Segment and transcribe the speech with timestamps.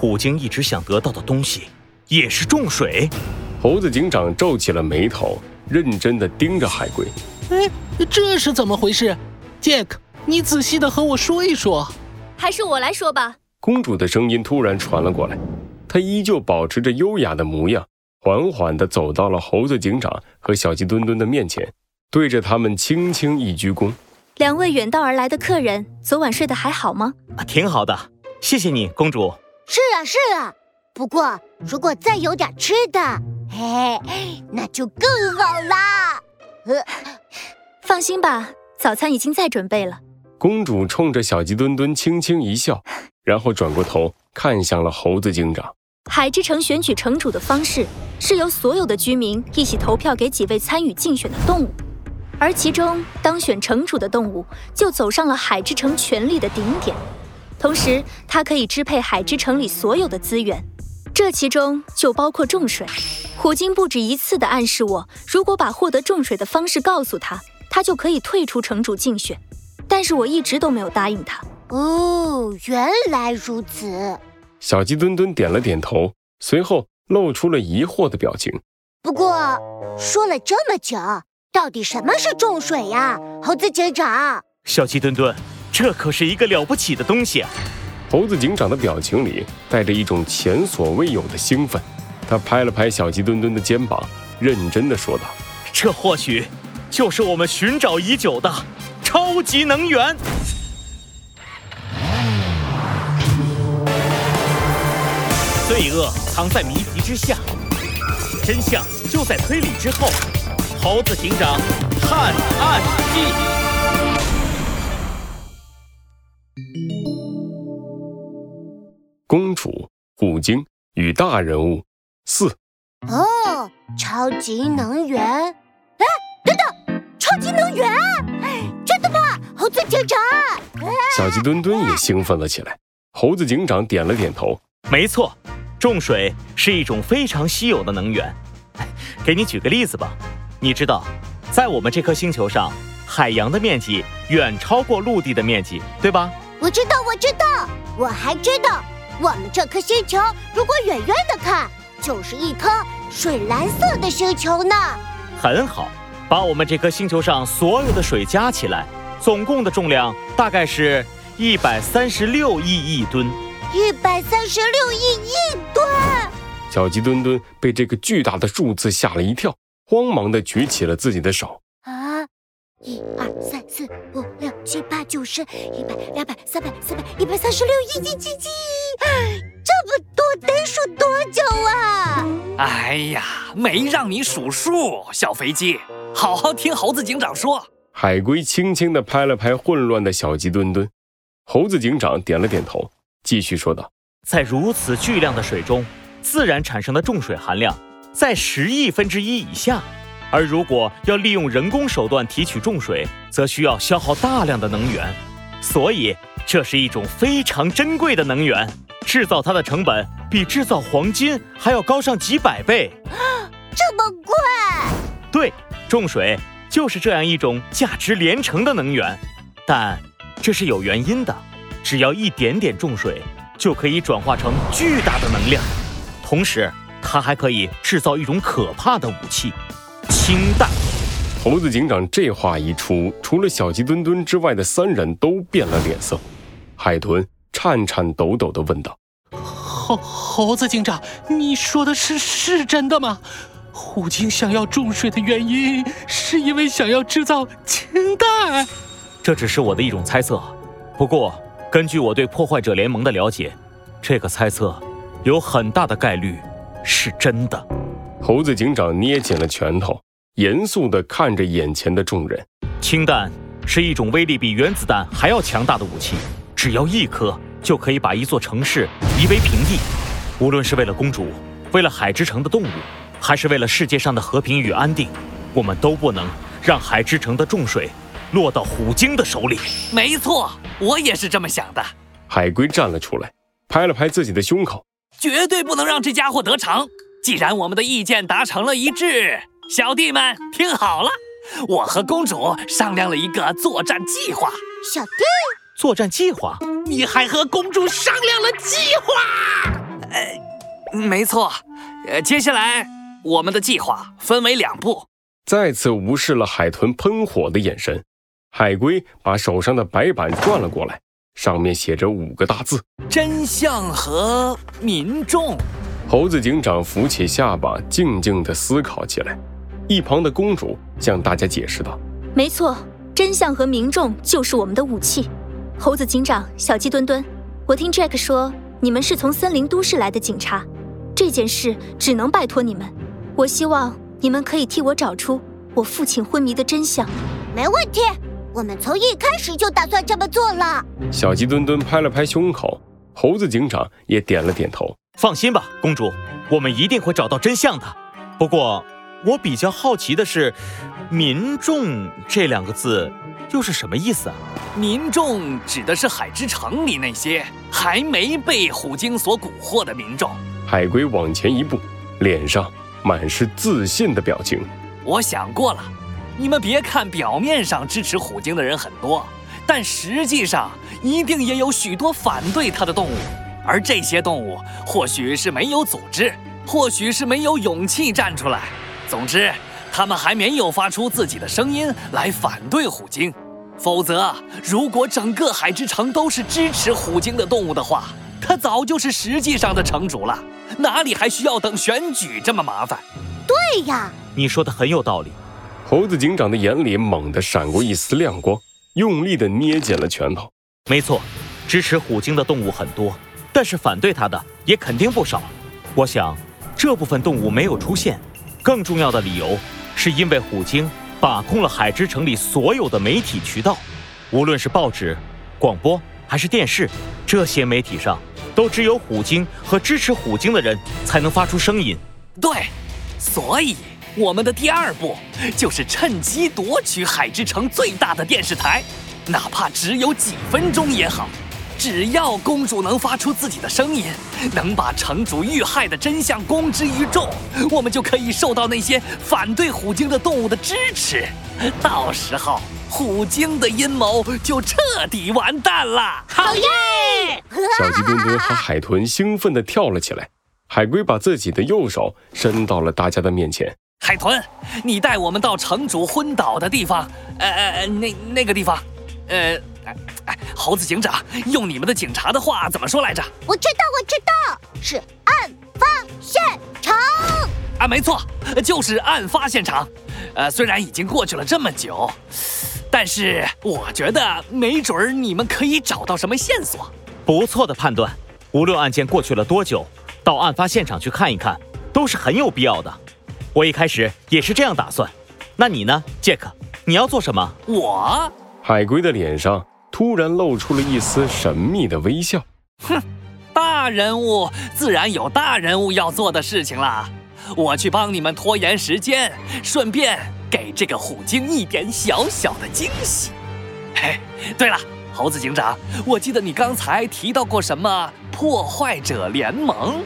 [0.00, 1.64] 虎鲸一直想得到的东西，
[2.08, 3.06] 也是重水。
[3.60, 5.36] 猴子警长皱起了眉头，
[5.68, 7.06] 认真的盯着海龟。
[7.50, 7.70] 哎，
[8.08, 9.14] 这是怎么回事？
[9.60, 11.86] 杰克，你仔细的和我说一说。
[12.34, 13.36] 还是我来说吧。
[13.60, 15.36] 公主的声音突然传了过来，
[15.86, 17.86] 她依旧保持着优雅的模样，
[18.22, 21.70] 缓缓地走到了猴子警长和小鸡墩墩的面前，
[22.10, 23.92] 对着他们轻轻一鞠躬。
[24.36, 27.12] 两位远道而来的客人，昨晚睡得还好吗？
[27.36, 28.10] 啊，挺好的，
[28.40, 29.30] 谢谢你，公主。
[29.72, 30.52] 是啊，是啊。
[30.92, 32.98] 不过如果再有点吃的，
[33.48, 34.00] 嘿，
[34.50, 36.20] 那就更好啦。
[36.66, 36.84] 呃，
[37.82, 39.96] 放心吧，早餐已经在准备了。
[40.38, 42.82] 公主冲着小鸡墩墩轻轻一笑，
[43.22, 45.72] 然后转过头看向了猴子警长。
[46.10, 47.86] 海之城选举城主的方式
[48.18, 51.70] 是由所有的居民一起投票给几位参与竞选的动物，
[52.40, 54.44] 而其中当选城主的动物
[54.74, 56.96] 就走上了海之城权力的顶点，
[57.60, 60.64] 同时它可以支配海之城里所有的资源，
[61.12, 62.86] 这其中就包括重水。
[63.36, 67.38] 虎鲸不止一次地暗示我，如果把获得重水的方式告诉他，
[67.68, 69.38] 他就可以退出城主竞选。
[69.86, 71.42] 但是我一直都没有答应他。
[71.68, 74.18] 哦，原来如此。
[74.58, 78.50] 小鸡墩墩点了点头，随后露出了疑惑的表情。
[79.02, 79.58] 不过
[79.98, 80.96] 说了这么久，
[81.52, 84.42] 到底什么是重水呀，猴子警长？
[84.64, 85.34] 小鸡墩墩，
[85.72, 87.50] 这可是一个了不起的东西啊！
[88.10, 91.80] 猴子警长的表情里带着一种前所未有的兴奋，
[92.28, 94.02] 他拍了拍小鸡墩墩的肩膀，
[94.40, 95.24] 认真的说道
[95.72, 96.44] ：“这或许
[96.90, 98.52] 就是我们寻找已久的。”
[99.02, 100.16] 超级能源，
[105.68, 107.36] 罪恶藏在谜题之下，
[108.44, 110.08] 真相就在推理之后。
[110.80, 111.60] 猴子警长
[112.00, 112.80] 探案
[113.12, 113.20] 记，
[119.60, 121.84] 公主虎鲸与大人物
[122.24, 122.46] 四。
[123.08, 125.22] 哦，超级能源！
[125.22, 126.06] 哎，
[126.44, 127.92] 等等，超级能源！
[128.86, 129.18] 真的吗，
[129.54, 130.18] 猴子警长？
[131.14, 132.78] 小鸡墩墩也兴奋了起来。
[133.12, 134.58] 猴子警长点了点头，
[134.90, 135.36] 没错，
[135.78, 138.34] 重水是一种非常稀有的能源。
[139.24, 140.10] 给你举个例子吧，
[140.58, 141.04] 你知道，
[141.52, 142.72] 在我们这颗星球上，
[143.06, 146.30] 海洋的面积远超过陆地的面积，对吧？
[146.60, 148.82] 我知道，我知道，我还知道，
[149.22, 150.18] 我们这颗星球
[150.54, 151.70] 如果远远的看，
[152.00, 152.68] 就是一颗
[153.10, 154.74] 水蓝色的星球呢。
[155.40, 155.88] 很好。
[156.26, 158.86] 把我们这颗星球上所有的水加起来，
[159.20, 161.04] 总共的重量大概是
[161.36, 163.28] 一百三十六亿亿吨。
[163.74, 165.84] 一百三十六亿亿吨！
[166.70, 169.52] 小鸡墩墩被这个巨大的数字吓了一跳，
[169.86, 171.60] 慌忙的举起了自己的手。
[172.80, 172.86] 啊！
[172.86, 178.48] 一二三四五六七八九十，一百两百三百四百一百三十六一一七七！
[179.62, 182.26] 这么多得数多久啊？
[182.58, 183.22] 哎呀，
[183.54, 185.78] 没让你数数，小肥鸡。
[186.14, 187.66] 好好听猴子警长说。
[187.92, 190.88] 海龟轻轻地拍了拍混乱的小鸡墩墩，
[191.44, 192.90] 猴子警长点了点头，
[193.22, 193.90] 继续说道
[194.26, 195.84] ：“在如此巨量的水中，
[196.22, 197.76] 自然产生的重水含量
[198.12, 199.82] 在十亿分之一以下，
[200.30, 205.12] 而如果要利用人工手段提取重水，则需要消耗大量的能源，
[205.60, 208.68] 所以这是一种非常珍贵的能源。
[209.06, 212.90] 制造它的成本比制造黄金还要高上几百倍。
[213.74, 214.34] 这么贵？
[215.32, 215.52] 对。”
[215.88, 219.18] 重水就是这样一种价值连城的能源，
[219.66, 219.98] 但
[220.40, 221.34] 这是有原因的。
[221.82, 223.20] 只要一点点重水，
[223.58, 225.60] 就可以转化成巨大的能量，
[226.22, 226.70] 同时
[227.02, 229.52] 它还可以制造一种可怕的武器——
[230.10, 230.68] 氢弹。
[231.42, 236.18] 猴子警长这话一出，除了小鸡墩墩之外的三人都变了脸色。
[236.76, 238.96] 海豚颤颤抖抖地问道
[239.32, 243.18] ：“猴猴子警长，你说的是是真的吗？”
[243.72, 248.66] 虎鲸想要重水的原因，是因为想要制造氢弹。
[249.22, 250.42] 这只是我的一种猜测，
[250.98, 251.32] 不过
[251.70, 253.52] 根据我对破坏者联盟的了解，
[254.02, 254.78] 这个猜测
[255.22, 256.38] 有很大的概率
[256.84, 257.66] 是真的。
[258.22, 259.98] 猴子警长捏紧了拳头，
[260.34, 262.46] 严肃地看着眼前的众人。
[262.80, 263.30] 氢弹
[263.66, 266.16] 是一种威力比原子弹还要强大的武器，
[266.54, 268.86] 只要一颗就可以把一座城市
[269.18, 269.78] 夷为平地。
[270.38, 271.28] 无论是为了公主，
[271.72, 272.68] 为了海之城的动物。
[273.22, 275.06] 还是为了世界上的和平与安定，
[275.52, 276.26] 我们都不能
[276.62, 277.90] 让海之城的重水
[278.32, 279.58] 落到虎鲸的手里。
[279.92, 281.84] 没错，我也是这么想的。
[282.26, 283.30] 海龟站了出来，
[283.68, 284.82] 拍了拍自己的胸口，
[285.18, 286.88] 绝对不能让这家伙得逞。
[287.22, 291.10] 既然我们的意见达成了一致，小弟们听好了，
[291.68, 294.50] 我和公主商量了一个作战计划。
[294.92, 295.10] 小弟，
[295.76, 296.58] 作战计划？
[296.86, 299.12] 你还和公主商量了计划？
[300.10, 301.52] 呃没错。
[302.08, 302.86] 呃，接下来
[303.22, 305.06] 我们的计划分为两步。
[305.44, 308.02] 再次无视了海豚喷火的眼神，
[308.50, 310.98] 海龟把手上的白板转了过来，
[311.34, 315.56] 上面写着五个大字：真相和民众。
[316.10, 319.38] 猴子警长扶起下巴，静静的思考起来。
[319.86, 321.96] 一旁的公主向大家解释道
[322.34, 322.76] ：“没错，
[323.14, 325.30] 真相和民众就是我们的武器。”
[325.78, 327.24] 猴子警长，小鸡墩墩，
[327.64, 330.66] 我听 Jack 说你们是从森林都市来的警察，
[331.14, 332.92] 这件事只能拜托你们。
[333.36, 335.40] 我希望你们可以替我找出
[335.74, 337.08] 我父亲昏迷的真相。
[337.54, 338.00] 没问题，
[338.52, 340.84] 我们从一开始就打算这么做了。
[341.12, 342.80] 小鸡墩墩拍了拍胸口，
[343.14, 344.92] 猴子警长也点了点头。
[345.14, 346.12] 放心吧，公主，
[346.48, 347.84] 我们一定会找到真相的。
[348.38, 348.84] 不过，
[349.24, 350.54] 我比较好奇的是
[351.10, 353.12] ，“民众”这两个字
[353.52, 354.34] 又是什么意思啊？
[354.74, 360.30] 民众指的是海之城里那些还没被虎鲸所蛊惑的民众。
[360.66, 361.78] 海龟往前一步，
[362.20, 362.72] 脸上
[363.02, 364.64] 满是自信的表情。
[365.04, 365.82] 我想过了，
[366.38, 369.26] 你们别看表面上支持虎鲸的人很多，
[369.66, 370.70] 但实际上
[371.02, 373.16] 一定也有许多反对它的动物。
[373.70, 376.34] 而这些动物或许是没有组织，
[376.66, 378.62] 或许是没有勇气站出来。
[379.08, 379.52] 总之，
[379.92, 383.32] 他们还没有发出自己的声音来反对虎鲸。
[383.78, 384.34] 否则，
[384.64, 388.08] 如果整个海之城都是支持虎鲸的动物的话，
[388.40, 390.36] 它早就是实际上的城主了，
[390.76, 392.98] 哪里还需要等选举这么麻烦？
[393.46, 395.30] 对呀，你说的很有道理。
[395.86, 398.58] 猴子警长的眼里猛地闪过一丝亮光，
[398.94, 400.50] 用力地捏紧了拳头。
[400.90, 401.20] 没错，
[401.68, 403.14] 支持虎鲸的动物很多。
[403.52, 405.42] 但是反对他的也肯定不少，
[405.94, 406.36] 我想
[406.76, 408.18] 这部分动物没有出现，
[408.62, 409.58] 更重要的理由
[409.96, 410.88] 是因为虎鲸
[411.20, 413.76] 把控了海之城里所有的媒体渠道，
[414.30, 415.16] 无论是报纸、
[415.58, 416.88] 广播还是电视，
[417.26, 418.18] 这些媒体上
[418.54, 421.96] 都只有虎鲸和支持虎鲸的人才能发出声音。
[422.40, 422.66] 对，
[423.18, 423.76] 所以
[424.16, 425.16] 我们的第二步
[425.56, 428.82] 就是趁机夺取海之城最大的电视台，
[429.26, 431.28] 哪怕只有几分钟也好。
[431.80, 434.04] 只要公主能发出自己的声音，
[434.54, 437.26] 能把城主遇害的真相公之于众，
[437.70, 441.26] 我们就可以受到那些反对虎鲸的动物的支持。
[441.80, 442.60] 到时候，
[442.90, 444.76] 虎鲸的阴谋就彻
[445.10, 446.22] 底完蛋了。
[446.28, 447.42] 好耶！
[447.78, 450.28] 小鸡墩墩和海豚兴奋地跳了起来。
[450.68, 453.74] 海龟把自己的右手伸到了大家的面前。
[454.04, 454.38] 海豚，
[454.84, 457.10] 你带我们到城主昏倒的地方。
[457.38, 458.78] 呃呃，那那个地方，
[459.30, 459.60] 呃。
[460.26, 463.22] 哎，猴子警长，用你们的警察的话怎么说来着？
[463.46, 465.86] 我知道，我知道，是案发
[466.20, 466.42] 现
[466.82, 466.94] 场。
[467.78, 468.20] 啊，没错，
[468.62, 469.88] 就是案发现场。
[470.34, 472.08] 呃，虽然已经过去了这么久，
[472.90, 476.92] 但是我觉得没准儿你们可以找到什么线索。
[477.24, 478.12] 不错的判断。
[478.52, 479.84] 无论案件过去了多久，
[480.22, 481.58] 到案发现场去看一看，
[481.90, 482.92] 都是很有必要的。
[483.54, 485.10] 我一开始也是这样打算。
[485.56, 486.52] 那你呢，杰克？
[486.84, 487.50] 你要做什么？
[487.66, 488.30] 我。
[488.62, 492.44] 海龟的脸上突然露出了一丝神秘的微笑。
[492.82, 493.00] 哼，
[493.54, 497.08] 大人物自然有大人物要做的事情啦。
[497.56, 500.18] 我去帮你们拖延时间，顺便
[500.50, 503.30] 给这个虎鲸一点小小的惊喜。
[503.94, 504.20] 嘿，
[504.58, 504.76] 对了，
[505.12, 505.76] 猴子警长，
[506.06, 510.02] 我记得你刚才提到过什么破坏者联盟？